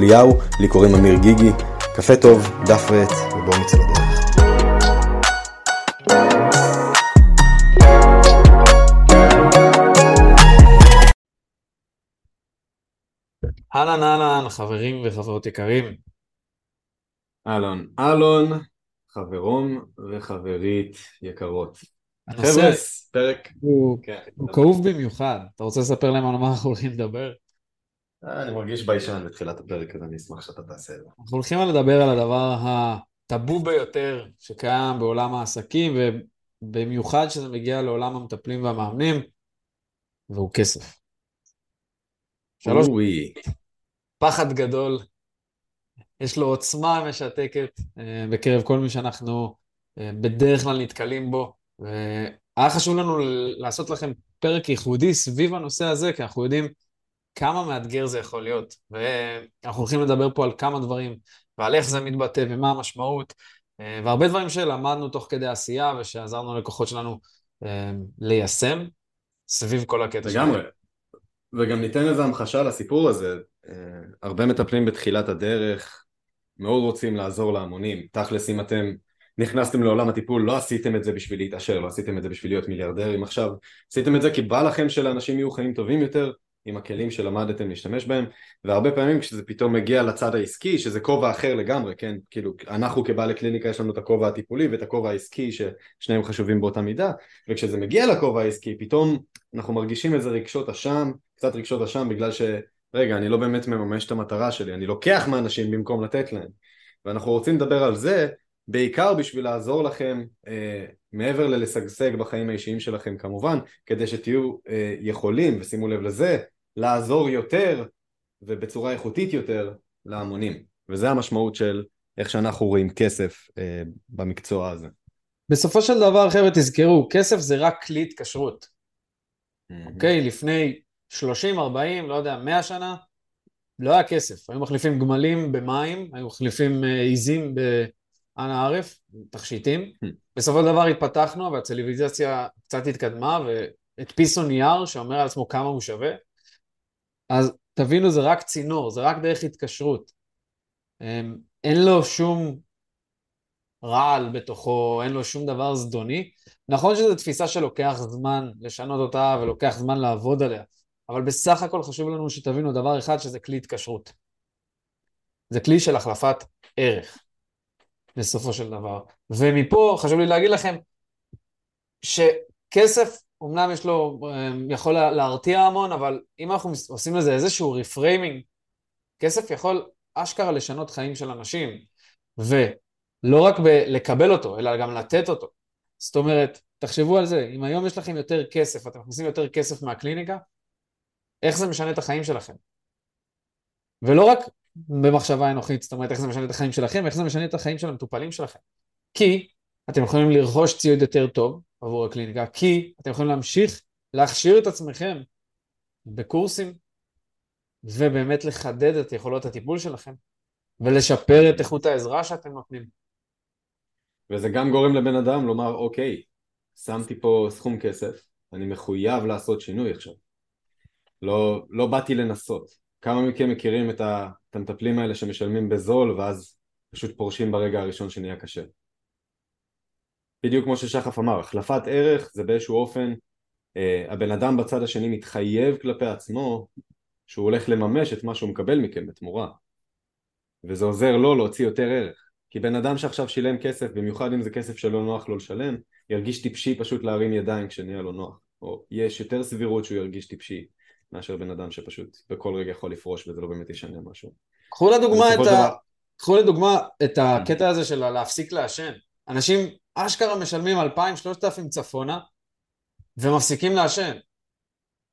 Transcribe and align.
אליהו, 0.00 0.30
לי 0.60 0.68
קוראים 0.68 0.94
אמיר 0.94 1.14
גיגי. 1.22 1.50
קפה 1.96 2.12
טוב, 2.22 2.38
דף 2.66 2.90
ועט, 2.90 3.10
ובואו 3.32 3.60
נצא 3.60 3.76
לדרך. 3.76 4.00
אהלן 13.74 14.02
אהלן 14.02 14.48
חברים 14.48 15.02
וחברות 15.04 15.46
יקרים. 15.46 15.84
אהלן, 17.46 17.86
אהלן, 17.98 18.58
חברום 19.08 19.84
וחברית 20.10 20.96
יקרות. 21.22 21.78
חבר'ה, 22.30 22.70
פרק... 23.12 23.48
הוא, 23.60 23.98
כן, 24.02 24.20
הוא 24.36 24.48
כאוב 24.52 24.88
במיוחד. 24.88 25.40
אתה 25.56 25.64
רוצה 25.64 25.80
לספר 25.80 26.10
להם 26.10 26.26
על 26.26 26.36
מה 26.36 26.50
אנחנו 26.50 26.68
הולכים 26.70 26.90
לדבר? 26.90 27.32
אה, 28.24 28.42
אני 28.42 28.52
מרגיש 28.52 28.86
ביישן 28.86 29.26
בתחילת 29.26 29.60
הפרק, 29.60 29.96
אז 29.96 30.02
אני 30.02 30.16
אשמח 30.16 30.40
שאתה 30.40 30.62
תעשה 30.62 30.94
את 30.94 30.98
זה. 30.98 31.08
אנחנו 31.20 31.36
הולכים 31.36 31.58
לדבר 31.58 32.02
על 32.02 32.18
הדבר 32.18 32.56
הטאבו 32.62 33.62
ביותר 33.62 34.26
שקיים 34.38 34.98
בעולם 34.98 35.34
העסקים, 35.34 35.96
ובמיוחד 36.62 37.26
כשזה 37.28 37.48
מגיע 37.48 37.82
לעולם 37.82 38.16
המטפלים 38.16 38.64
והמאמנים, 38.64 39.22
והוא 40.28 40.50
כסף. 40.50 41.00
שלוש, 42.58 42.86
פחד 44.18 44.52
גדול, 44.52 44.98
יש 46.20 46.38
לו 46.38 46.46
עוצמה 46.46 47.04
משתקת 47.08 47.80
אה, 47.98 48.26
בקרב 48.30 48.62
כל 48.62 48.78
מי 48.78 48.90
שאנחנו 48.90 49.54
אה, 49.98 50.10
בדרך 50.20 50.62
כלל 50.62 50.82
נתקלים 50.82 51.30
בו. 51.30 51.52
והיה 51.78 52.70
חשוב 52.70 52.96
לנו 52.96 53.18
לעשות 53.58 53.90
לכם 53.90 54.12
פרק 54.38 54.68
ייחודי 54.68 55.14
סביב 55.14 55.54
הנושא 55.54 55.84
הזה, 55.84 56.12
כי 56.12 56.22
אנחנו 56.22 56.44
יודעים 56.44 56.68
כמה 57.34 57.64
מאתגר 57.64 58.06
זה 58.06 58.18
יכול 58.18 58.42
להיות. 58.42 58.74
ואנחנו 58.90 59.80
הולכים 59.80 60.00
לדבר 60.00 60.28
פה 60.34 60.44
על 60.44 60.52
כמה 60.58 60.80
דברים, 60.80 61.16
ועל 61.58 61.74
איך 61.74 61.88
זה 61.88 62.00
מתבטא 62.00 62.44
ומה 62.50 62.70
המשמעות, 62.70 63.34
אה, 63.80 64.00
והרבה 64.04 64.28
דברים 64.28 64.48
שלמדנו 64.48 65.08
תוך 65.08 65.26
כדי 65.30 65.46
עשייה 65.46 65.92
ושעזרנו 66.00 66.54
ללקוחות 66.54 66.88
שלנו 66.88 67.20
אה, 67.64 67.90
ליישם 68.18 68.84
סביב 69.48 69.84
כל 69.84 70.02
הקטע 70.02 70.30
שלנו. 70.30 70.52
לגמרי. 70.52 70.68
וגם 71.52 71.80
ניתן 71.80 72.08
איזה 72.08 72.24
המחשה 72.24 72.62
לסיפור 72.62 73.08
הזה. 73.08 73.36
אה, 73.68 73.74
הרבה 74.22 74.46
מטפלים 74.46 74.84
בתחילת 74.84 75.28
הדרך 75.28 76.04
מאוד 76.58 76.82
רוצים 76.82 77.16
לעזור 77.16 77.52
להמונים. 77.52 78.06
תכלס, 78.12 78.50
אם 78.50 78.60
אתם 78.60 78.84
נכנסתם 79.38 79.82
לעולם 79.82 80.08
הטיפול, 80.08 80.42
לא 80.42 80.56
עשיתם 80.56 80.96
את 80.96 81.04
זה 81.04 81.12
בשביל 81.12 81.38
להתעשר, 81.38 81.80
לא 81.80 81.86
עשיתם 81.86 82.18
את 82.18 82.22
זה 82.22 82.28
בשביל 82.28 82.52
להיות 82.52 82.68
מיליארדרים 82.68 83.22
עכשיו, 83.22 83.50
עשיתם 83.90 84.16
את 84.16 84.22
זה 84.22 84.30
כי 84.30 84.42
בא 84.42 84.62
לכם 84.62 84.88
שלאנשים 84.88 85.38
יהיו 85.38 85.50
חיים 85.50 85.74
טובים 85.74 86.00
יותר, 86.00 86.32
עם 86.64 86.76
הכלים 86.76 87.10
שלמדתם 87.10 87.68
להשתמש 87.68 88.04
בהם, 88.04 88.24
והרבה 88.64 88.90
פעמים 88.90 89.20
כשזה 89.20 89.42
פתאום 89.42 89.72
מגיע 89.72 90.02
לצד 90.02 90.34
העסקי, 90.34 90.78
שזה 90.78 91.00
כובע 91.00 91.30
אחר 91.30 91.54
לגמרי, 91.54 91.94
כן, 91.96 92.16
כאילו 92.30 92.54
אנחנו 92.68 93.04
כבעלי 93.04 93.34
קליניקה 93.34 93.68
יש 93.68 93.80
לנו 93.80 93.92
את 93.92 93.98
הכובע 93.98 94.28
הטיפולי 94.28 94.68
ואת 94.68 94.82
הכובע 94.82 95.10
העסקי 95.10 95.50
ששניהם 95.52 96.24
חשובים 96.24 96.60
באותה 96.60 96.80
מידה, 96.80 97.12
וכשזה 97.48 97.76
מגיע 97.76 98.06
לכובע 98.06 98.42
העסקי 98.42 98.78
פתאום 98.78 99.18
אנחנו 99.54 99.74
מרגישים 99.74 100.14
איזה 100.14 100.30
רגשות 100.30 100.68
אשם, 100.68 101.10
קצת 101.36 101.56
רגשות 101.56 101.82
אשם 101.82 102.08
בגלל 102.08 102.32
ש... 102.32 102.42
רגע, 102.94 103.16
אני 103.16 103.28
לא 103.28 103.36
באמת 103.36 103.68
מממש 103.68 104.06
את 104.06 104.10
המטרה 104.10 104.52
שלי, 104.52 104.74
אני 104.74 104.86
לוקח 104.86 105.28
מאנשים 105.28 105.70
במקום 105.70 106.04
לתת 106.04 106.32
להם. 106.32 106.48
ואנחנו 107.04 107.30
רוצים 107.30 107.56
לדבר 107.56 107.84
על 107.84 107.94
זה 107.94 108.28
בעיקר 108.68 109.14
בשביל 109.14 109.44
לעזור 109.44 109.84
לכם 109.84 110.24
אה, 110.48 110.86
מעבר 111.12 111.46
ללשגשג 111.46 112.16
בחיים 112.16 112.48
האישיים 112.48 112.80
שלכם 112.80 113.16
כמובן, 113.16 113.58
כדי 113.86 114.06
שתהיו 114.06 114.56
אה, 114.68 114.94
יכולים, 115.00 115.60
ושימו 115.60 115.88
לב 115.88 116.00
לזה, 116.00 116.38
לעזור 116.76 117.28
יותר 117.28 117.84
ובצורה 118.42 118.92
איכותית 118.92 119.32
יותר 119.32 119.74
להמונים. 120.06 120.62
וזה 120.88 121.10
המשמעות 121.10 121.54
של 121.54 121.84
איך 122.18 122.30
שאנחנו 122.30 122.66
רואים 122.66 122.90
כסף 122.90 123.48
אה, 123.58 123.82
במקצוע 124.08 124.70
הזה. 124.70 124.86
בסופו 125.48 125.82
של 125.82 125.94
דבר, 125.94 126.30
חבר'ה, 126.30 126.50
תזכרו, 126.50 127.08
כסף 127.10 127.36
זה 127.38 127.56
רק 127.56 127.84
כלי 127.86 128.02
התקשרות. 128.02 128.66
אוקיי? 129.86 130.20
לפני 130.20 130.80
30, 131.08 131.58
40, 131.58 132.08
לא 132.08 132.14
יודע, 132.14 132.38
100 132.38 132.62
שנה, 132.62 132.96
לא 133.78 133.92
היה 133.92 134.02
כסף. 134.02 134.50
היו 134.50 134.60
מחליפים 134.60 134.98
גמלים 134.98 135.52
במים, 135.52 136.10
היו 136.14 136.26
מחליפים 136.26 136.84
אה, 136.84 137.00
עיזים 137.00 137.54
באנה 138.40 138.66
ערף, 138.66 138.98
תכשיטים. 139.30 139.92
בסופו 140.36 140.60
של 140.60 140.66
דבר 140.66 140.84
התפתחנו, 140.84 141.52
והציוויליזציה 141.52 142.48
קצת 142.66 142.86
התקדמה, 142.86 143.38
והדפיסו 143.98 144.42
נייר 144.42 144.86
שאומר 144.86 145.20
על 145.20 145.26
עצמו 145.26 145.48
כמה 145.48 145.68
הוא 145.68 145.80
שווה. 145.80 146.10
אז 147.28 147.52
תבינו, 147.74 148.10
זה 148.10 148.20
רק 148.20 148.42
צינור, 148.42 148.90
זה 148.90 149.00
רק 149.00 149.16
דרך 149.22 149.44
התקשרות. 149.44 150.10
אמ, 151.00 151.36
אין 151.64 151.84
לו 151.84 152.04
שום 152.04 152.58
רעל 153.84 154.28
בתוכו, 154.32 155.02
אין 155.02 155.12
לו 155.12 155.24
שום 155.24 155.46
דבר 155.46 155.74
זדוני. 155.74 156.30
נכון 156.68 156.96
שזו 156.96 157.14
תפיסה 157.14 157.48
שלוקח 157.48 157.96
זמן 157.98 158.50
לשנות 158.60 159.00
אותה 159.00 159.38
ולוקח 159.42 159.76
זמן 159.78 159.98
לעבוד 159.98 160.42
עליה, 160.42 160.62
אבל 161.08 161.22
בסך 161.22 161.62
הכל 161.62 161.82
חשוב 161.82 162.08
לנו 162.08 162.30
שתבינו 162.30 162.72
דבר 162.72 162.98
אחד, 162.98 163.18
שזה 163.18 163.40
כלי 163.40 163.56
התקשרות. 163.56 164.12
זה 165.50 165.60
כלי 165.60 165.80
של 165.80 165.96
החלפת 165.96 166.36
ערך, 166.76 167.18
בסופו 168.16 168.52
של 168.52 168.70
דבר. 168.70 169.00
ומפה 169.30 169.96
חשוב 169.98 170.20
לי 170.20 170.26
להגיד 170.26 170.50
לכם 170.50 170.76
שכסף, 172.02 173.22
אמנם 173.42 173.70
יש 173.72 173.84
לו, 173.84 174.20
יכול 174.70 174.92
להרתיע 174.92 175.60
המון, 175.60 175.92
אבל 175.92 176.22
אם 176.40 176.52
אנחנו 176.52 176.72
עושים 176.88 177.16
לזה 177.16 177.34
איזשהו 177.34 177.72
reframing, 177.72 178.42
כסף 179.18 179.50
יכול 179.50 179.90
אשכרה 180.14 180.52
לשנות 180.52 180.90
חיים 180.90 181.14
של 181.14 181.30
אנשים, 181.30 181.68
ולא 182.38 183.44
רק 183.44 183.54
לקבל 183.86 184.32
אותו, 184.32 184.58
אלא 184.58 184.76
גם 184.76 184.94
לתת 184.94 185.28
אותו. 185.28 185.48
זאת 185.98 186.16
אומרת, 186.16 186.60
תחשבו 186.78 187.18
על 187.18 187.26
זה, 187.26 187.50
אם 187.54 187.64
היום 187.64 187.86
יש 187.86 187.98
לכם 187.98 188.16
יותר 188.16 188.46
כסף, 188.50 188.86
אתם 188.86 189.00
מכניסים 189.00 189.26
יותר 189.26 189.48
כסף 189.48 189.82
מהקליניקה, 189.82 190.38
איך 191.42 191.56
זה 191.56 191.66
משנה 191.66 191.90
את 191.90 191.98
החיים 191.98 192.24
שלכם? 192.24 192.54
ולא 194.02 194.24
רק 194.24 194.38
במחשבה 194.76 195.50
אנוכית, 195.50 195.82
זאת 195.82 195.92
אומרת 195.92 196.10
איך 196.10 196.20
זה 196.20 196.28
משנה 196.28 196.44
את 196.44 196.50
החיים 196.50 196.72
שלכם, 196.72 197.06
איך 197.06 197.14
זה 197.14 197.24
משנה 197.24 197.44
את 197.44 197.54
החיים 197.54 197.78
של 197.78 197.88
המטופלים 197.88 198.32
שלכם. 198.32 198.58
כי 199.14 199.48
אתם 199.90 200.02
יכולים 200.02 200.30
לרכוש 200.30 200.78
ציוד 200.78 201.02
יותר 201.02 201.26
טוב 201.26 201.60
עבור 201.80 202.06
הקליניקה, 202.06 202.46
כי 202.46 202.92
אתם 203.00 203.10
יכולים 203.10 203.30
להמשיך 203.30 203.82
להכשיר 204.14 204.58
את 204.58 204.66
עצמכם 204.66 205.22
בקורסים, 206.06 206.74
ובאמת 207.84 208.44
לחדד 208.44 208.94
את 208.94 209.12
יכולות 209.12 209.44
הטיפול 209.44 209.78
שלכם, 209.78 210.14
ולשפר 210.80 211.50
את 211.50 211.60
איכות 211.60 211.86
העזרה 211.86 212.24
שאתם 212.24 212.52
נותנים. 212.52 212.84
וזה 214.30 214.48
גם 214.48 214.70
גורם 214.70 214.94
לבן 214.94 215.16
אדם 215.16 215.46
לומר, 215.46 215.74
אוקיי, 215.74 216.22
שמתי 216.76 217.20
פה 217.20 217.48
סכום 217.50 217.80
כסף, 217.80 218.22
אני 218.52 218.66
מחויב 218.66 219.24
לעשות 219.24 219.60
שינוי 219.60 219.90
עכשיו. 219.90 220.12
לא, 221.22 221.66
לא 221.70 221.86
באתי 221.86 222.14
לנסות. 222.14 222.70
כמה 223.02 223.22
מכם 223.22 223.50
מכירים 223.50 223.90
את, 223.90 224.00
המטפלים 224.54 224.98
האלה 224.98 225.14
שמשלמים 225.14 225.68
בזול 225.68 226.10
ואז 226.10 226.56
פשוט 226.90 227.16
פורשים 227.16 227.52
ברגע 227.52 227.80
הראשון 227.80 228.10
שנהיה 228.10 228.36
קשה? 228.36 228.62
בדיוק 230.42 230.64
כמו 230.64 230.76
ששחף 230.76 231.18
אמר, 231.18 231.40
החלפת 231.40 231.82
ערך 231.86 232.30
זה 232.34 232.44
באיזשהו 232.44 232.76
אופן, 232.76 233.12
אה, 233.76 234.06
הבן 234.08 234.30
אדם 234.30 234.56
בצד 234.56 234.82
השני 234.82 235.08
מתחייב 235.08 235.76
כלפי 235.76 236.06
עצמו 236.06 236.68
שהוא 237.26 237.44
הולך 237.44 237.68
לממש 237.68 238.12
את 238.12 238.24
מה 238.24 238.34
שהוא 238.34 238.50
מקבל 238.50 238.78
מכם 238.78 239.06
בתמורה. 239.06 239.48
וזה 240.64 240.84
עוזר 240.84 241.16
לו 241.16 241.34
להוציא 241.34 241.64
יותר 241.64 241.88
ערך. 241.88 242.30
כי 242.50 242.60
בן 242.60 242.74
אדם 242.74 242.98
שעכשיו 242.98 243.28
שילם 243.28 243.58
כסף, 243.58 243.90
במיוחד 243.94 244.32
אם 244.32 244.42
זה 244.42 244.50
כסף 244.50 244.76
שלא 244.76 245.02
נוח 245.04 245.28
לו 245.28 245.36
לשלם, 245.36 245.76
ירגיש 246.10 246.42
טיפשי 246.42 246.78
פשוט 246.78 247.04
להרים 247.04 247.32
ידיים 247.32 247.68
כשנהיה 247.68 248.02
לו 248.02 248.12
נוח. 248.12 248.40
או 248.62 248.84
יש 248.90 249.20
יותר 249.20 249.42
סבירות 249.42 249.84
שהוא 249.84 249.98
ירגיש 249.98 250.28
טיפשי 250.28 250.66
מאשר 251.12 251.36
בן 251.36 251.50
אדם 251.50 251.70
שפשוט 251.70 252.16
בכל 252.30 252.54
רגע 252.54 252.70
יכול 252.70 252.92
לפרוש 252.92 253.28
וזה 253.28 253.40
לא 253.40 253.48
באמת 253.48 253.70
ישנה 253.70 254.00
משהו. 254.04 254.32
קחו 254.70 254.90
לדוגמה, 254.90 255.34
את, 255.34 255.38
ה... 255.38 255.42
דבר- 255.42 255.74
קחו 256.16 256.36
לדוגמה 256.36 256.78
את 257.04 257.18
הקטע 257.18 257.68
הזה 257.68 257.84
של 257.84 258.10
להפסיק 258.10 258.52
לעשן. 258.52 258.92
אנשים 259.28 259.68
אשכרה 259.94 260.38
משלמים 260.38 260.76
2,000-3,000 260.78 261.68
צפונה 261.68 262.20
ומפסיקים 263.16 263.72
לעשן. 263.72 264.18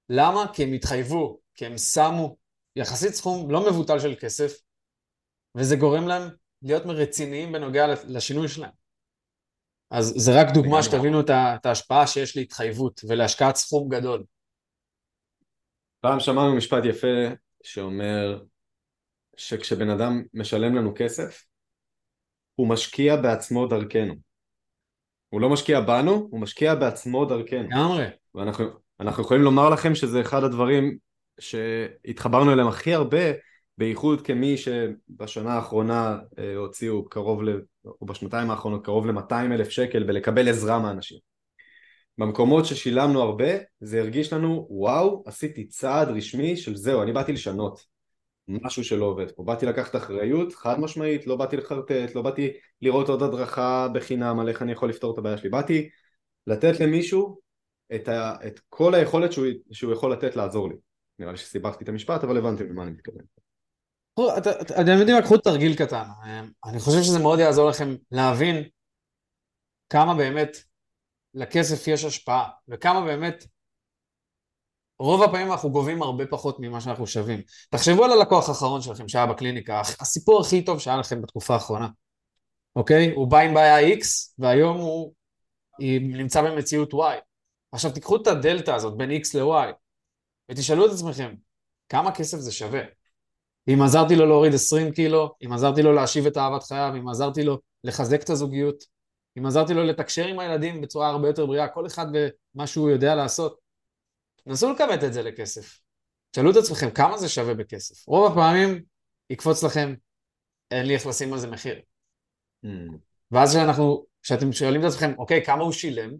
למה? 0.09 0.45
כי 0.53 0.63
הם 0.63 0.73
התחייבו, 0.73 1.39
כי 1.55 1.65
הם 1.65 1.77
שמו 1.77 2.37
יחסית 2.75 3.13
סכום 3.13 3.51
לא 3.51 3.69
מבוטל 3.69 3.99
של 3.99 4.15
כסף 4.19 4.53
וזה 5.57 5.75
גורם 5.75 6.07
להם 6.07 6.29
להיות 6.61 6.83
רציניים 6.85 7.51
בנוגע 7.51 7.85
לשינוי 8.07 8.47
שלהם. 8.47 8.71
אז 9.91 10.13
זה 10.17 10.41
רק 10.41 10.47
דוגמה 10.53 10.83
שתבינו 10.83 11.21
את 11.29 11.65
ההשפעה 11.65 12.07
שיש 12.07 12.37
להתחייבות 12.37 13.01
ולהשקעת 13.07 13.55
סכום 13.55 13.89
גדול. 13.89 14.23
פעם 15.99 16.19
שמענו 16.19 16.55
משפט 16.55 16.85
יפה 16.85 17.27
שאומר 17.63 18.43
שכשבן 19.37 19.89
אדם 19.89 20.23
משלם 20.33 20.75
לנו 20.75 20.93
כסף, 20.95 21.43
הוא 22.55 22.67
משקיע 22.67 23.15
בעצמו 23.15 23.67
דרכנו. 23.67 24.13
הוא 25.29 25.41
לא 25.41 25.49
משקיע 25.49 25.81
בנו, 25.81 26.27
הוא 26.31 26.39
משקיע 26.39 26.75
בעצמו 26.75 27.25
דרכנו. 27.25 27.69
לגמרי. 27.69 28.05
ואנחנו 28.99 29.23
יכולים 29.23 29.43
לומר 29.43 29.69
לכם 29.69 29.95
שזה 29.95 30.21
אחד 30.21 30.43
הדברים 30.43 30.97
שהתחברנו 31.39 32.53
אליהם 32.53 32.67
הכי 32.67 32.93
הרבה, 32.93 33.31
בייחוד 33.77 34.21
כמי 34.21 34.57
שבשנה 34.57 35.53
האחרונה 35.53 36.19
אה, 36.39 36.55
הוציאו 36.55 37.09
קרוב, 37.09 37.43
ל... 37.43 37.49
או 37.85 38.05
בשנתיים 38.05 38.51
האחרונות 38.51 38.85
קרוב 38.85 39.07
ל-200 39.07 39.33
אלף 39.33 39.69
שקל 39.69 40.03
בלקבל 40.03 40.49
עזרה 40.49 40.79
מאנשים. 40.79 41.26
במקומות 42.17 42.65
ששילמנו 42.65 43.21
הרבה, 43.21 43.49
זה 43.79 43.99
הרגיש 43.99 44.33
לנו, 44.33 44.67
וואו, 44.69 45.23
עשיתי 45.25 45.67
צעד 45.67 46.07
רשמי 46.07 46.57
של 46.57 46.75
זהו, 46.75 47.01
אני 47.01 47.13
באתי 47.13 47.33
לשנות 47.33 47.85
משהו 48.47 48.83
שלא 48.83 49.05
עובד 49.05 49.31
פה. 49.31 49.43
באתי 49.43 49.65
לקחת 49.65 49.95
אחריות, 49.95 50.55
חד 50.55 50.79
משמעית, 50.79 51.27
לא 51.27 51.35
באתי 51.35 51.57
לחרטט, 51.57 52.15
לא 52.15 52.21
באתי 52.21 52.51
לראות 52.81 53.09
עוד 53.09 53.23
הדרכה 53.23 53.87
בחינם 53.93 54.39
על 54.39 54.49
איך 54.49 54.61
אני 54.61 54.71
יכול 54.71 54.89
לפתור 54.89 55.13
את 55.13 55.17
הבעיה 55.17 55.37
שלי. 55.37 55.49
באתי 55.49 55.89
לתת 56.47 56.79
למישהו 56.79 57.39
את, 57.95 58.07
ה, 58.07 58.35
את 58.47 58.59
כל 58.69 58.95
היכולת 58.95 59.31
שהוא, 59.31 59.45
שהוא 59.71 59.93
יכול 59.93 60.11
לתת 60.11 60.35
לעזור 60.35 60.69
לי. 60.69 60.75
נראה 61.19 61.31
לי 61.31 61.37
שסיבכתי 61.37 61.83
את 61.83 61.89
המשפט, 61.89 62.23
אבל 62.23 62.37
הבנתי 62.37 62.63
למה 62.63 62.83
אני 62.83 62.91
מתכוון. 62.91 63.21
אתם 64.81 64.97
יודעים, 64.99 65.17
לקחו 65.17 65.37
תרגיל 65.37 65.75
קטן. 65.75 66.03
אני 66.65 66.79
חושב 66.79 67.01
שזה 67.01 67.19
מאוד 67.19 67.39
יעזור 67.39 67.69
לכם 67.69 67.95
להבין 68.11 68.63
כמה 69.89 70.15
באמת 70.15 70.57
לכסף 71.37 71.87
יש 71.87 72.03
השפעה, 72.03 72.49
וכמה 72.67 73.01
באמת 73.01 73.45
רוב 74.99 75.23
הפעמים 75.23 75.51
אנחנו 75.51 75.71
גובים 75.71 76.01
הרבה 76.01 76.25
פחות 76.25 76.59
ממה 76.59 76.81
שאנחנו 76.81 77.07
שווים. 77.07 77.41
תחשבו 77.69 78.05
על 78.05 78.11
הלקוח 78.11 78.49
האחרון 78.49 78.81
שלכם 78.81 79.07
שהיה 79.07 79.25
בקליניקה, 79.25 79.81
הסיפור 79.99 80.41
הכי 80.41 80.65
טוב 80.65 80.79
שהיה 80.79 80.97
לכם 80.97 81.21
בתקופה 81.21 81.53
האחרונה, 81.53 81.87
אוקיי? 82.75 83.11
הוא 83.11 83.27
בא 83.27 83.39
עם 83.39 83.53
בעיה 83.53 83.97
X, 83.97 84.03
והיום 84.39 84.77
הוא 84.77 85.13
נמצא 86.01 86.41
במציאות 86.41 86.93
Y. 86.93 86.97
עכשיו 87.71 87.91
תיקחו 87.91 88.15
את 88.15 88.27
הדלתא 88.27 88.71
הזאת 88.71 88.97
בין 88.97 89.11
X 89.11 89.37
ל-Y, 89.37 89.73
ותשאלו 90.51 90.85
את 90.85 90.91
עצמכם, 90.91 91.35
כמה 91.89 92.11
כסף 92.11 92.37
זה 92.37 92.51
שווה? 92.51 92.81
אם 93.73 93.81
עזרתי 93.81 94.15
לו 94.15 94.25
להוריד 94.25 94.53
20 94.53 94.91
קילו, 94.91 95.35
אם 95.45 95.53
עזרתי 95.53 95.81
לו 95.81 95.93
להשיב 95.93 96.25
את 96.25 96.37
אהבת 96.37 96.63
חייו, 96.63 96.93
אם 96.97 97.09
עזרתי 97.09 97.43
לו 97.43 97.59
לחזק 97.83 98.23
את 98.23 98.29
הזוגיות, 98.29 98.96
אם 99.37 99.45
עזרתי 99.45 99.73
לו 99.73 99.83
לתקשר 99.83 100.27
עם 100.27 100.39
הילדים 100.39 100.81
בצורה 100.81 101.09
הרבה 101.09 101.27
יותר 101.27 101.45
בריאה, 101.45 101.67
כל 101.67 101.85
אחד 101.85 102.05
במה 102.11 102.67
שהוא 102.67 102.89
יודע 102.89 103.15
לעשות. 103.15 103.59
נסו 104.45 104.71
לכמת 104.71 105.03
את 105.03 105.13
זה 105.13 105.21
לכסף. 105.21 105.79
תשאלו 106.31 106.51
את 106.51 106.55
עצמכם 106.55 106.91
כמה 106.91 107.17
זה 107.17 107.29
שווה 107.29 107.53
בכסף. 107.53 108.07
רוב 108.07 108.31
הפעמים 108.31 108.83
יקפוץ 109.29 109.63
לכם, 109.63 109.93
אין 110.71 110.85
לי 110.85 110.93
איך 110.95 111.07
לשים 111.07 111.33
על 111.33 111.39
זה 111.39 111.47
מחיר. 111.47 111.81
Mm. 112.65 112.69
ואז 113.31 113.49
כשאנחנו, 113.49 114.05
כשאתם 114.21 114.51
שואלים 114.51 114.81
את 114.81 114.85
עצמכם, 114.85 115.13
אוקיי, 115.17 115.45
כמה 115.45 115.63
הוא 115.63 115.71
שילם? 115.71 116.11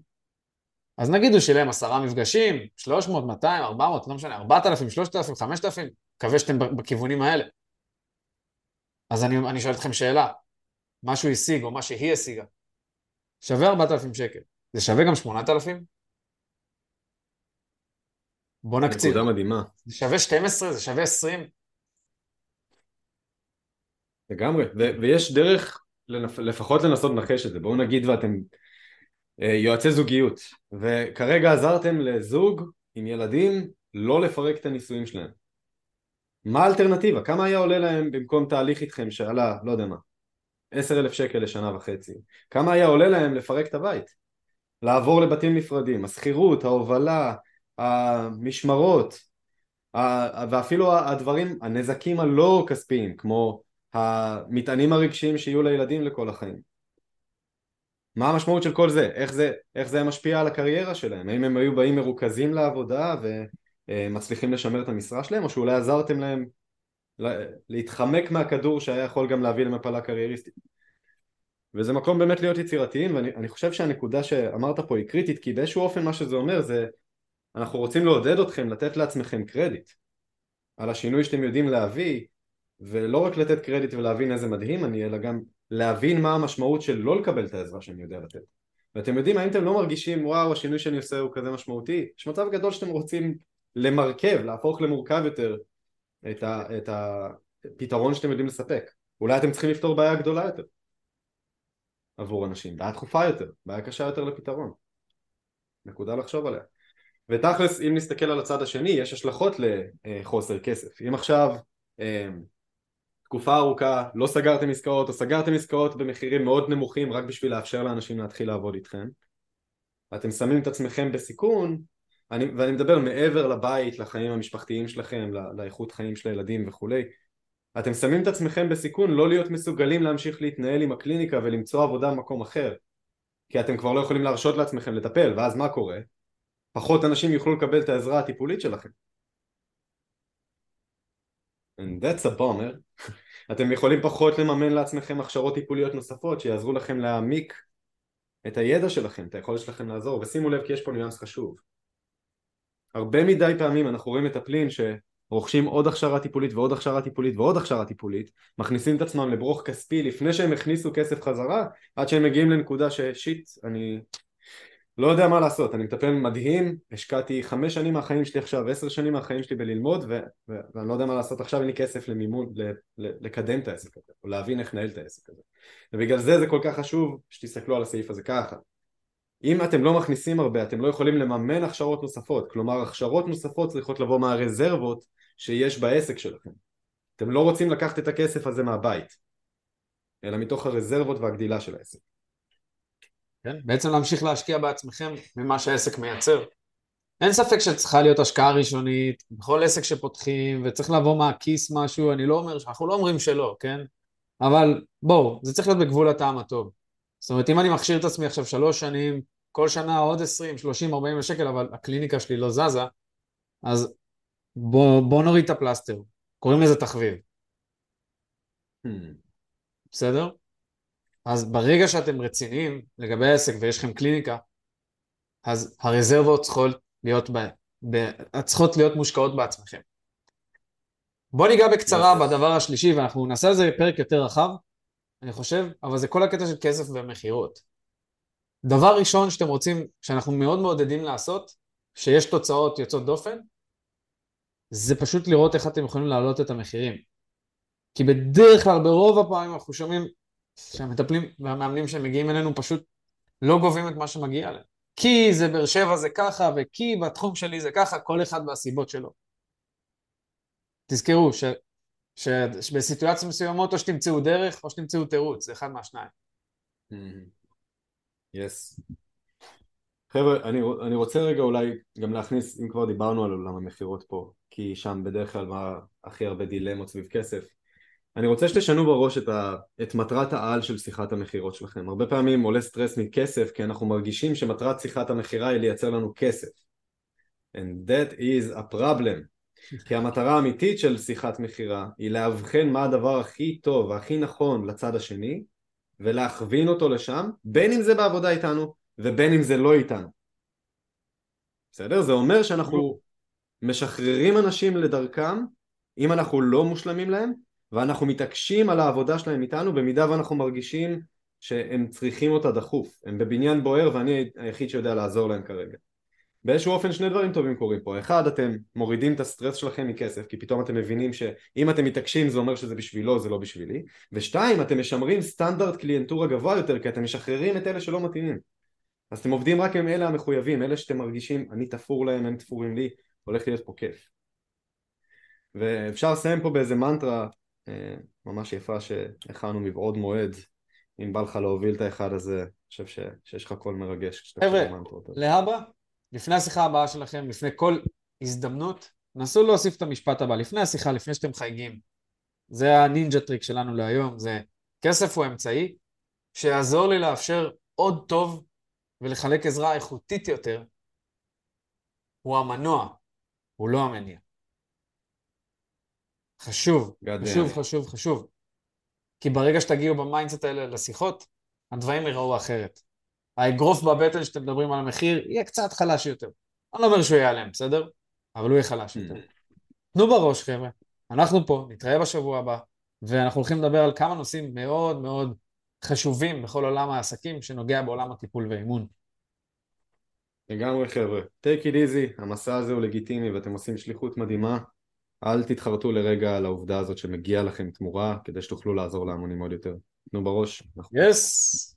אז 0.98 1.10
נגיד 1.10 1.31
הוא 1.31 1.40
שילם 1.40 1.69
עשרה 1.69 2.06
מפגשים, 2.06 2.56
300, 2.75 3.25
200, 3.25 3.64
400, 3.64 4.08
לא 4.08 4.16
משנה, 4.16 4.36
4,000, 4.36 4.90
3,000, 4.90 5.36
5,000, 5.36 5.90
מקווה 6.18 6.40
שאתם 6.40 6.60
בכיוונים 6.78 7.22
האלה. 7.22 7.44
אז 9.10 9.24
אני, 9.24 9.38
אני 9.50 9.62
שואל 9.62 9.74
אתכם 9.74 9.94
שאלה, 9.94 10.28
מה 11.04 11.16
שהוא 11.16 11.31
השיג 11.31 11.64
או 11.64 11.72
מה 11.72 11.81
שהיא 11.81 12.14
השיגה, 12.14 12.44
שווה 13.42 13.68
4,000 13.68 14.13
שקל, 14.13 14.39
זה 14.74 14.81
שווה 14.81 15.04
גם 15.07 15.16
8,000? 15.16 15.84
בוא 18.63 18.81
נקציב. 18.81 19.12
נקודה 19.12 19.31
מדהימה. 19.31 19.63
זה 19.86 19.95
שווה 19.95 20.19
12, 20.19 20.74
זה 20.74 20.81
שווה 20.81 21.04
20? 21.04 21.48
לגמרי, 24.30 24.63
ו- 24.66 25.01
ויש 25.01 25.34
דרך 25.34 25.84
לנפ- 26.12 26.42
לפחות 26.42 26.84
לנסות 26.84 27.12
לנחש 27.12 27.45
את 27.45 27.51
זה, 27.51 27.60
בואו 27.60 27.75
נגיד 27.75 28.06
ואתם 28.06 28.34
אה, 29.42 29.54
יועצי 29.54 29.92
זוגיות, 29.92 30.40
וכרגע 30.72 31.54
עזרתם 31.54 32.00
לזוג 32.01 32.72
עם 32.95 33.07
ילדים 33.07 33.68
לא 33.94 34.22
לפרק 34.22 34.56
את 34.57 34.66
הנישואים 34.66 35.06
שלהם. 35.06 35.30
מה 36.45 36.63
האלטרנטיבה? 36.63 37.24
כמה 37.24 37.45
היה 37.45 37.57
עולה 37.57 37.80
להם 37.80 38.12
במקום 38.12 38.45
תהליך 38.50 38.81
איתכם 38.81 39.12
שעלה, 39.12 39.57
לא 39.63 39.72
יודע 39.72 39.86
מה, 39.86 39.95
עשר 40.72 41.00
אלף 41.00 41.14
שקל 41.14 41.40
לשנה 41.40 41.75
וחצי? 41.75 42.14
כמה 42.50 42.72
היה 42.72 42.86
עולה 42.86 43.08
להם 43.08 43.34
לפרק 43.34 43.68
את 43.68 43.74
הבית? 43.74 44.06
לעבור 44.81 45.22
לבתים 45.22 45.56
נפרדים, 45.56 46.06
השכירות, 46.06 46.64
ההובלה, 46.64 47.36
המשמרות, 47.78 49.19
ואפילו 50.50 50.98
הדברים, 50.98 51.60
הנזקים 51.62 52.19
הלא 52.19 52.66
כספיים, 52.68 53.18
כמו 53.18 53.62
המטענים 53.94 54.94
הרגשיים 54.94 55.38
שיהיו 55.38 55.64
לילדים 55.64 56.02
לכל 56.02 56.30
החיים. 56.30 56.60
מה 58.16 58.30
המשמעות 58.30 58.64
של 58.64 58.74
כל 58.74 58.90
זה? 58.90 59.10
איך 59.14 59.34
זה, 59.34 59.52
איך 59.75 59.88
זה 59.88 60.04
משפיע 60.04 60.40
על 60.40 60.48
הקריירה 60.48 60.96
שלהם? 60.96 61.30
האם 61.30 61.44
הם 61.44 61.58
היו 61.58 61.75
באים 61.75 61.96
מרוכזים 61.96 62.54
לעבודה 62.54 63.16
ומצליחים 63.88 64.54
לשמר 64.54 64.81
את 64.81 64.90
המשרה 64.90 65.24
שלהם, 65.24 65.44
או 65.44 65.50
שאולי 65.50 65.74
עזרתם 65.74 66.19
להם 66.19 66.46
להתחמק 67.69 68.31
מהכדור 68.31 68.81
שהיה 68.81 69.04
יכול 69.04 69.28
גם 69.28 69.42
להביא 69.42 69.64
למפלה 69.64 70.02
קרייריסטית? 70.02 70.54
וזה 71.74 71.94
מקום 71.94 72.19
באמת 72.19 72.42
להיות 72.42 72.58
יצירתיים, 72.58 73.16
ואני 73.16 73.48
חושב 73.48 73.74
שהנקודה 73.74 74.24
שאמרת 74.24 74.80
פה 74.80 74.98
היא 74.98 75.08
קריטית, 75.08 75.40
כי 75.40 75.54
באיזשהו 75.54 75.81
אופן 75.81 76.04
מה 76.04 76.14
שזה 76.14 76.36
אומר 76.36 76.62
זה 76.62 76.88
אנחנו 77.56 77.80
רוצים 77.80 78.06
לעודד 78.06 78.40
אתכם 78.40 78.69
לתת 78.69 78.98
לעצמכם 78.98 79.46
קרדיט 79.46 79.92
על 80.78 80.90
השינוי 80.90 81.24
שאתם 81.24 81.44
יודעים 81.44 81.68
להביא 81.68 82.25
ולא 82.80 83.18
רק 83.18 83.38
לתת 83.38 83.66
קרדיט 83.66 83.94
ולהבין 83.94 84.31
איזה 84.31 84.48
מדהים 84.48 84.86
אני 84.86 85.06
אלא 85.06 85.18
גם 85.18 85.42
להבין 85.72 86.22
מה 86.22 86.34
המשמעות 86.34 86.81
של 86.81 86.98
לא 86.98 87.19
לקבל 87.19 87.46
את 87.46 87.54
העזרה 87.54 87.81
שאני 87.81 88.04
יודע 88.04 88.19
לתת 88.19 88.40
ואתם 88.96 89.18
יודעים 89.18 89.38
האם 89.38 89.50
אתם 89.50 89.66
לא 89.66 89.74
מרגישים 89.74 90.25
וואו 90.25 90.52
השינוי 90.52 90.80
שאני 90.80 90.98
עושה 90.98 91.19
הוא 91.19 91.31
כזה 91.34 91.52
משמעותי 91.52 92.10
יש 92.18 92.28
מצב 92.28 92.48
גדול 92.52 92.72
שאתם 92.72 92.88
רוצים 92.88 93.38
למרכב 93.75 94.42
להפוך 94.46 94.81
למורכב 94.81 95.22
יותר 95.25 95.58
את, 96.32 96.44
ה, 96.44 96.78
את 96.78 96.90
הפתרון 97.66 98.14
שאתם 98.14 98.30
יודעים 98.30 98.48
לספק. 98.48 98.92
אולי 99.22 99.38
אתם 99.38 99.52
צריכים 99.52 99.70
לפתור 99.70 99.96
בעיה 99.96 100.16
גדולה 100.16 100.46
יותר. 100.46 100.64
עבור 102.18 102.46
אנשים. 102.46 102.76
בעיה 102.76 102.92
דחופה 102.92 103.26
יותר. 103.26 103.50
בעיה 103.66 103.81
קשה 103.81 104.04
יותר 104.04 104.24
לפתרון. 104.24 104.72
נקודה 105.86 106.16
לחשוב 106.16 106.46
עליה. 106.46 106.62
ותכלס 107.30 107.81
אם 107.81 107.96
נסתכל 107.96 108.26
על 108.26 108.40
הצד 108.40 108.62
השני 108.62 108.90
יש 108.90 109.14
השלכות 109.14 109.56
לחוסר 110.06 110.60
כסף. 110.60 111.02
אם 111.02 111.14
עכשיו 111.14 111.56
אה, 112.00 112.30
תקופה 113.24 113.57
ארוכה 113.57 114.10
לא 114.16 114.28
סגרתם 114.28 114.69
עסקאות 114.69 115.10
או 115.10 115.14
סגרתם 115.14 115.54
עסקאות 115.54 115.98
במחירים 115.98 116.46
מאוד 116.46 116.69
נמוכים 116.69 117.14
רק 117.14 117.24
בשביל 117.24 117.52
לאפשר 117.52 117.84
לאנשים 117.84 118.19
להתחיל 118.19 118.48
לעבוד 118.48 118.76
איתכם 118.76 119.07
ואתם 120.12 120.31
שמים 120.31 120.62
את 120.62 120.68
עצמכם 120.68 121.12
בסיכון 121.12 121.81
אני, 122.31 122.46
ואני 122.56 122.72
מדבר 122.72 123.00
מעבר 123.00 123.48
לבית, 123.48 124.00
לחיים 124.00 124.31
המשפחתיים 124.31 124.88
שלכם, 124.88 125.30
לא, 125.31 125.56
לאיכות 125.56 125.92
חיים 125.92 126.16
של 126.16 126.30
הילדים 126.30 126.68
וכולי 126.68 127.04
אתם 127.80 127.94
שמים 127.94 128.22
את 128.22 128.28
עצמכם 128.28 128.69
בסיכון 128.69 129.12
לא 129.12 129.30
להיות 129.30 129.50
מסוגלים 129.50 130.04
להמשיך 130.04 130.42
להתנהל 130.42 130.81
עם 130.81 130.92
הקליניקה 130.92 131.38
ולמצוא 131.44 131.84
עבודה 131.84 132.12
במקום 132.12 132.42
אחר 132.42 132.74
כי 133.50 133.60
אתם 133.60 133.78
כבר 133.78 133.94
לא 133.94 134.00
יכולים 134.00 134.24
להרשות 134.24 134.57
לעצמכם 134.57 134.94
לטפל 134.94 135.34
ואז 135.38 135.56
מה 135.56 135.69
קורה? 135.69 136.00
פחות 136.72 137.06
אנשים 137.06 137.31
יוכלו 137.31 137.56
לקבל 137.56 137.81
את 137.81 137.90
העזרה 137.90 138.19
הטיפולית 138.19 138.62
שלכם. 138.62 138.90
And 141.81 142.04
that's 142.04 142.26
a 142.26 142.40
bummer. 142.40 143.02
אתם 143.52 143.72
יכולים 143.72 144.02
פחות 144.02 144.40
לממן 144.40 144.74
לעצמכם 144.74 145.22
הכשרות 145.22 145.56
טיפוליות 145.56 145.94
נוספות 145.94 146.40
שיעזרו 146.40 146.74
לכם 146.74 147.00
להעמיק 147.00 147.54
את 148.48 148.57
הידע 148.57 148.90
שלכם, 148.90 149.28
את 149.28 149.36
היכולת 149.36 149.60
שלכם 149.60 149.88
לעזור, 149.88 150.19
ושימו 150.22 150.50
לב 150.50 150.66
כי 150.66 150.74
יש 150.74 150.81
פה 150.81 150.92
ניואנס 150.92 151.18
חשוב. 151.18 151.56
הרבה 152.97 153.23
מדי 153.23 153.54
פעמים 153.57 153.87
אנחנו 153.87 154.11
רואים 154.11 154.25
מטפלים 154.25 154.68
שרוכשים 154.69 155.66
עוד 155.66 155.87
הכשרה 155.87 156.19
טיפולית 156.19 156.54
ועוד 156.54 156.71
הכשרה 156.71 157.01
טיפולית 157.01 157.37
ועוד 157.37 157.57
הכשרה 157.57 157.85
טיפולית, 157.85 158.31
מכניסים 158.57 158.95
את 158.95 159.01
עצמם 159.01 159.30
לברוך 159.30 159.61
כספי 159.66 160.04
לפני 160.04 160.33
שהם 160.33 160.54
הכניסו 160.54 160.92
כסף 160.94 161.21
חזרה, 161.21 161.66
עד 161.95 162.07
שהם 162.09 162.23
מגיעים 162.23 162.51
לנקודה 162.51 162.89
ששיט, 162.89 163.49
אני 163.63 163.99
לא 164.97 165.07
יודע 165.07 165.27
מה 165.27 165.39
לעשות, 165.39 165.75
אני 165.75 165.83
מטפל 165.83 166.11
מדהים, 166.11 166.77
השקעתי 166.92 167.44
חמש 167.44 167.73
שנים 167.73 167.94
מהחיים 167.94 168.25
שלי 168.25 168.42
עכשיו, 168.42 168.68
עשר 168.69 168.89
שנים 168.89 169.13
מהחיים 169.13 169.44
שלי 169.44 169.56
בללמוד 169.56 170.06
ו- 170.09 170.19
ו- 170.49 170.54
ואני 170.75 170.87
לא 170.87 170.94
יודע 170.94 171.06
מה 171.06 171.16
לעשות 171.16 171.42
עכשיו, 171.42 171.59
אין 171.59 171.68
לי 171.68 171.73
כסף 171.73 172.07
למימון, 172.07 172.54
ל- 172.56 172.71
ל- 172.97 173.25
לקדם 173.25 173.59
את 173.59 173.68
העסק 173.68 173.97
הזה, 173.97 174.13
או 174.23 174.30
להבין 174.30 174.59
איך 174.59 174.73
לנהל 174.73 174.89
את 174.89 174.97
העסק 174.97 175.30
הזה. 175.30 175.42
ובגלל 175.94 176.19
זה 176.19 176.39
זה 176.39 176.47
כל 176.47 176.59
כך 176.63 176.75
חשוב 176.75 177.19
שתסתכלו 177.30 177.75
על 177.75 177.81
הסעיף 177.81 178.09
הזה 178.09 178.23
ככה. 178.23 178.56
אם 179.44 179.64
אתם 179.64 179.84
לא 179.84 179.94
מכניסים 179.94 180.40
הרבה, 180.40 180.64
אתם 180.64 180.82
לא 180.82 180.88
יכולים 180.88 181.18
לממן 181.18 181.64
הכשרות 181.64 182.02
נוספות, 182.02 182.52
כלומר 182.52 182.82
הכשרות 182.82 183.28
נוספות 183.28 183.70
צריכות 183.70 184.00
לבוא 184.00 184.20
מהרזרבות 184.20 185.04
שיש 185.38 185.80
בעסק 185.80 186.18
שלכם. 186.18 186.50
אתם 187.16 187.32
לא 187.32 187.44
רוצים 187.44 187.72
לקחת 187.72 188.00
את 188.00 188.08
הכסף 188.08 188.48
הזה 188.48 188.64
מהבית, 188.64 189.18
אלא 190.24 190.38
מתוך 190.38 190.66
הרזרבות 190.66 191.20
והגדילה 191.20 191.62
של 191.62 191.76
העסק. 191.76 192.00
כן? 193.44 193.56
בעצם 193.66 193.90
להמשיך 193.90 194.24
להשקיע 194.24 194.58
בעצמכם 194.58 195.14
ממה 195.36 195.60
שהעסק 195.60 195.98
מייצר. 195.98 196.44
אין 197.22 197.34
ספק 197.34 197.60
שצריכה 197.60 198.02
להיות 198.02 198.20
השקעה 198.20 198.52
ראשונית 198.52 199.24
בכל 199.32 199.64
עסק 199.64 199.84
שפותחים 199.84 200.64
וצריך 200.66 200.92
לבוא 200.92 201.18
מהכיס 201.18 201.72
משהו, 201.72 202.12
אני 202.12 202.26
לא 202.26 202.40
אומר, 202.40 202.58
אנחנו 202.68 202.88
לא 202.88 202.94
אומרים 202.94 203.20
שלא, 203.20 203.56
כן? 203.60 203.80
אבל 204.42 204.82
בואו, 205.02 205.40
זה 205.44 205.54
צריך 205.54 205.68
להיות 205.68 205.80
בגבול 205.80 206.10
הטעם 206.10 206.38
הטוב. 206.38 206.72
זאת 207.19 207.31
אומרת, 207.31 207.50
אם 207.50 207.59
אני 207.59 207.69
מכשיר 207.69 208.00
את 208.00 208.04
עצמי 208.04 208.26
עכשיו 208.26 208.45
שלוש 208.45 208.80
שנים, 208.80 209.21
כל 209.52 209.68
שנה 209.68 209.97
עוד 209.97 210.21
20, 210.21 210.57
30, 210.57 210.94
40 210.94 211.21
שקל, 211.21 211.47
אבל 211.47 211.69
הקליניקה 211.74 212.19
שלי 212.19 212.38
לא 212.38 212.50
זזה, 212.50 212.81
אז 213.64 213.94
בואו 214.56 215.09
בוא 215.09 215.24
נוריד 215.24 215.44
את 215.44 215.50
הפלסטר. 215.50 215.97
קוראים 216.40 216.62
לזה 216.62 216.76
תחביב. 216.76 217.14
Hmm. 218.88 218.90
בסדר? 219.92 220.30
אז 221.26 221.52
ברגע 221.52 221.88
שאתם 221.88 222.21
רציניים 222.21 222.81
לגבי 222.97 223.28
העסק 223.28 223.54
ויש 223.62 223.78
לכם 223.78 223.94
קליניקה, 223.94 224.38
אז 225.44 225.78
הרזרבות 225.80 226.42
צריכות 226.42 226.78
להיות, 227.04 227.30
ב, 227.30 227.38
ב, 227.92 228.12
צריכות 228.42 228.78
להיות 228.78 228.95
מושקעות 228.95 229.36
בעצמכם. 229.36 229.80
בואו 231.33 231.50
ניגע 231.50 231.68
בקצרה. 231.68 232.28
בדבר 232.28 232.52
השלישי, 232.52 232.94
ואנחנו 232.94 233.26
נעשה 233.26 233.47
על 233.47 233.54
זה 233.54 233.69
פרק 233.78 234.00
יותר 234.00 234.24
רחב, 234.24 234.50
אני 235.21 235.31
חושב, 235.31 235.66
אבל 235.83 235.97
זה 235.97 236.07
כל 236.07 236.24
הקטע 236.24 236.47
של 236.47 236.56
כסף 236.62 236.83
ומכירות. 236.94 237.59
דבר 238.66 238.97
ראשון 239.00 239.30
שאתם 239.30 239.47
רוצים, 239.47 239.88
שאנחנו 240.02 240.31
מאוד 240.31 240.59
מעודדים 240.59 241.04
לעשות, 241.04 241.52
שיש 241.95 242.26
תוצאות 242.26 242.80
יוצאות 242.80 243.06
דופן, 243.06 243.38
זה 244.69 244.95
פשוט 244.95 245.28
לראות 245.28 245.56
איך 245.56 245.68
אתם 245.68 245.86
יכולים 245.86 246.07
להעלות 246.07 246.42
את 246.42 246.50
המחירים. 246.50 246.97
כי 247.95 248.04
בדרך 248.04 248.64
כלל, 248.64 248.83
ברוב 248.83 249.19
הפעמים 249.19 249.54
אנחנו 249.54 249.74
שומעים 249.74 250.02
שהמטפלים 250.56 251.24
והמאמנים 251.40 251.88
שמגיעים 251.88 252.30
אלינו 252.30 252.56
פשוט 252.56 252.83
לא 253.42 253.59
גובים 253.59 253.88
את 253.88 253.94
מה 253.95 254.07
שמגיע 254.07 254.52
להם. 254.52 254.64
כי 254.95 255.33
זה 255.33 255.47
באר 255.47 255.66
שבע 255.66 255.97
זה 255.97 256.09
ככה, 256.09 256.50
וכי 256.56 256.95
בתחום 257.06 257.36
שלי 257.36 257.62
זה 257.62 257.71
ככה, 257.71 258.00
כל 258.00 258.21
אחד 258.21 258.42
והסיבות 258.47 258.90
שלו. 258.90 259.12
תזכרו 260.86 261.33
שבסיטואציות 262.18 263.30
מסוימות 263.30 263.74
או 263.74 263.80
שתמצאו 263.80 264.19
דרך 264.19 264.64
או 264.64 264.69
שתמצאו 264.69 265.06
תירוץ, 265.06 265.45
זה 265.45 265.52
אחד 265.52 265.71
מהשניים. 265.71 266.09
יס. 268.33 268.80
Mm-hmm. 268.80 268.94
חבר'ה, 270.09 270.50
אני, 270.50 270.62
אני 270.81 270.95
רוצה 270.95 271.19
רגע 271.19 271.42
אולי 271.42 271.71
גם 272.00 272.14
להכניס, 272.14 272.59
אם 272.62 272.69
כבר 272.69 272.86
דיברנו 272.86 273.26
על 273.26 273.31
עולם 273.31 273.56
המכירות 273.56 274.04
פה, 274.07 274.31
כי 274.50 274.76
שם 274.76 275.02
בדרך 275.06 275.33
כלל 275.33 275.45
מה 275.45 275.80
הכי 276.04 276.26
הרבה 276.26 276.45
דילמות 276.45 276.90
סביב 276.90 277.07
כסף. 277.07 277.44
אני 278.16 278.28
רוצה 278.28 278.47
שתשנו 278.47 278.86
בראש 278.86 279.18
את, 279.18 279.30
ה, 279.30 279.56
את 279.81 279.95
מטרת 279.95 280.33
העל 280.33 280.62
של 280.62 280.78
שיחת 280.78 281.12
המכירות 281.12 281.56
שלכם. 281.56 281.90
הרבה 281.90 282.06
פעמים 282.06 282.42
עולה 282.42 282.62
סטרס 282.62 282.97
מכסף 282.97 283.52
כי 283.52 283.64
אנחנו 283.64 283.86
מרגישים 283.86 284.36
שמטרת 284.36 284.80
שיחת 284.80 285.09
המכירה 285.09 285.47
היא 285.47 285.59
לייצר 285.59 285.90
לנו 285.90 286.14
כסף. 286.16 286.47
And 287.57 287.90
that 287.90 288.19
is 288.19 288.57
a 288.57 288.76
problem. 288.76 289.37
כי 289.85 289.95
המטרה 289.95 290.35
האמיתית 290.35 290.80
של 290.80 290.97
שיחת 290.97 291.40
מכירה 291.40 291.87
היא 291.97 292.11
לאבחן 292.11 292.69
מה 292.69 292.83
הדבר 292.83 293.19
הכי 293.19 293.57
טוב 293.57 293.90
והכי 293.90 294.18
נכון 294.18 294.68
לצד 294.68 294.95
השני 294.95 295.44
ולהכווין 295.99 296.68
אותו 296.68 296.90
לשם, 296.90 297.30
בין 297.44 297.71
אם 297.71 297.81
זה 297.81 297.95
בעבודה 297.95 298.30
איתנו 298.30 298.73
ובין 298.97 299.33
אם 299.33 299.44
זה 299.44 299.57
לא 299.57 299.73
איתנו. 299.73 300.07
בסדר? 301.71 302.02
זה 302.02 302.11
אומר 302.11 302.44
שאנחנו 302.44 302.99
משחררים 303.61 304.37
אנשים 304.37 304.78
לדרכם 304.78 305.37
אם 305.97 306.11
אנחנו 306.11 306.42
לא 306.42 306.66
מושלמים 306.66 307.09
להם 307.09 307.33
ואנחנו 307.71 308.06
מתעקשים 308.06 308.69
על 308.69 308.80
העבודה 308.80 309.19
שלהם 309.19 309.42
איתנו 309.42 309.73
במידה 309.73 310.09
ואנחנו 310.09 310.35
מרגישים 310.35 311.02
שהם 311.40 311.87
צריכים 311.87 312.31
אותה 312.31 312.52
דחוף. 312.52 313.02
הם 313.06 313.18
בבניין 313.18 313.64
בוער 313.64 313.95
ואני 313.95 314.30
היחיד 314.35 314.69
שיודע 314.69 314.95
לעזור 314.95 315.30
להם 315.30 315.44
כרגע. 315.44 315.78
באיזשהו 316.44 316.72
אופן 316.72 316.92
שני 316.92 317.10
דברים 317.10 317.34
טובים 317.34 317.56
קורים 317.56 317.80
פה. 317.84 318.00
אחד, 318.00 318.28
אתם 318.28 318.56
מורידים 318.76 319.14
את 319.14 319.20
הסטרס 319.20 319.56
שלכם 319.56 319.88
מכסף, 319.88 320.28
כי 320.28 320.38
פתאום 320.38 320.62
אתם 320.62 320.76
מבינים 320.76 321.14
שאם 321.14 321.70
אתם 321.70 321.86
מתעקשים 321.86 322.30
זה 322.30 322.40
אומר 322.40 322.56
שזה 322.56 322.76
בשבילו, 322.76 323.20
זה 323.20 323.30
לא 323.30 323.38
בשבילי. 323.38 323.84
ושתיים, 324.12 324.62
אתם 324.62 324.80
משמרים 324.80 325.22
סטנדרט 325.22 325.76
קליינטורה 325.76 326.28
גבוה 326.28 326.58
יותר, 326.58 326.80
כי 326.80 326.90
אתם 326.90 327.04
משחררים 327.04 327.58
את 327.58 327.68
אלה 327.68 327.82
שלא 327.82 328.00
מתאימים. 328.00 328.40
אז 329.12 329.20
אתם 329.20 329.32
עובדים 329.32 329.62
רק 329.62 329.76
עם 329.76 329.88
אלה 329.88 330.08
המחויבים, 330.08 330.64
אלה 330.64 330.78
שאתם 330.78 330.98
מרגישים, 330.98 331.48
אני 331.52 331.66
תפור 331.66 332.06
להם, 332.06 332.26
הם 332.26 332.38
תפורים 332.38 332.76
לי, 332.76 332.90
הולך 333.24 333.48
להיות 333.48 333.62
פה 333.66 333.74
כיף. 333.78 334.08
ואפשר 335.56 336.12
לסיים 336.12 336.42
פה 336.42 336.50
באיזה 336.50 336.76
מנטרה 336.76 337.28
אה, 337.68 337.96
ממש 338.26 338.54
יפה 338.54 338.80
שהכנו 338.82 339.60
מבעוד 339.60 339.98
מועד, 339.98 340.36
אם 341.00 341.14
בא 341.14 341.22
לך 341.22 341.36
להוביל 341.36 341.76
את 341.76 341.82
האחד 341.82 342.14
הזה, 342.14 342.42
אני 342.42 342.86
חושב 342.86 343.10
שיש 343.24 343.46
לך 343.46 343.54
קול 343.54 343.76
מרגש. 343.76 344.36
חבר'ה, 344.44 344.66
להבא, 345.16 345.60
לפני 346.11 346.35
השיחה 346.35 346.66
הבאה 346.66 346.87
שלכם, 346.87 347.30
לפני 347.30 347.49
כל 347.56 347.80
הזדמנות, 348.21 348.92
נסו 349.16 349.44
להוסיף 349.44 349.76
את 349.76 349.81
המשפט 349.81 350.21
הבא, 350.21 350.35
לפני 350.35 350.61
השיחה, 350.61 350.92
לפני 350.92 351.14
שאתם 351.14 351.33
חייגים. 351.33 351.80
זה 352.47 352.80
ה 352.80 352.86
ninja 352.86 353.19
trick 353.19 353.44
שלנו 353.44 353.76
להיום, 353.76 354.19
זה 354.19 354.40
כסף 354.81 355.18
הוא 355.18 355.26
אמצעי 355.26 355.76
שיעזור 356.33 356.87
לי 356.87 356.99
לאפשר 356.99 357.49
עוד 357.76 358.06
טוב 358.07 358.45
ולחלק 359.02 359.45
עזרה 359.45 359.76
איכותית 359.76 360.28
יותר, 360.28 360.64
הוא 362.21 362.37
המנוע, 362.37 362.95
הוא 363.56 363.69
לא 363.69 363.80
המניע. 363.80 364.19
חשוב, 366.42 366.95
חשוב, 367.26 367.54
חשוב, 367.59 367.87
חשוב. 367.87 368.28
כי 369.19 369.30
ברגע 369.30 369.61
שתגיעו 369.61 369.95
ב 369.95 370.02
mindset 370.02 370.44
האלה 370.44 370.68
לשיחות, 370.68 371.28
הדברים 371.71 372.07
יראו 372.07 372.37
אחרת. 372.37 372.80
האגרוף 373.38 373.84
בבטן 373.84 374.24
שאתם 374.24 374.42
מדברים 374.42 374.72
על 374.72 374.80
המחיר 374.80 375.32
יהיה 375.32 375.44
קצת 375.44 375.74
חלש 375.74 376.06
יותר. 376.06 376.28
אני 376.74 376.82
לא 376.82 376.88
אומר 376.88 377.02
שהוא 377.02 377.18
ייעלם, 377.18 377.52
בסדר? 377.52 377.88
אבל 378.36 378.46
הוא 378.46 378.54
יהיה 378.54 378.64
חלש 378.64 378.96
יותר. 378.96 379.22
תנו 379.94 380.08
בראש, 380.08 380.44
חבר'ה. 380.44 380.70
אנחנו 381.12 381.46
פה, 381.46 381.68
נתראה 381.70 382.00
בשבוע 382.00 382.40
הבא, 382.40 382.58
ואנחנו 383.02 383.42
הולכים 383.42 383.58
לדבר 383.58 383.84
על 383.84 383.92
כמה 383.96 384.16
נושאים 384.16 384.54
מאוד 384.54 385.02
מאוד 385.02 385.34
חשובים 385.86 386.42
בכל 386.42 386.66
עולם 386.66 386.90
העסקים 386.90 387.42
שנוגע 387.42 387.82
בעולם 387.82 388.12
הטיפול 388.12 388.48
ואימון. 388.50 388.88
לגמרי 390.50 390.88
חבר'ה, 390.88 391.22
take 391.22 391.64
it 391.64 391.74
easy, 391.74 392.22
המסע 392.22 392.56
הזה 392.56 392.74
הוא 392.74 392.82
לגיטימי 392.82 393.32
ואתם 393.32 393.52
עושים 393.52 393.78
שליחות 393.78 394.18
מדהימה 394.18 394.58
אל 395.26 395.44
תתחרטו 395.44 395.92
לרגע 395.92 396.38
על 396.38 396.46
העובדה 396.46 396.80
הזאת 396.80 396.98
שמגיע 396.98 397.44
לכם 397.44 397.72
תמורה 397.72 398.18
כדי 398.24 398.42
שתוכלו 398.42 398.74
לעזור 398.74 399.06
להמונים 399.06 399.40
עוד 399.40 399.52
יותר. 399.52 399.76
תנו 400.12 400.24
בראש. 400.24 400.64
יס. 400.94 401.77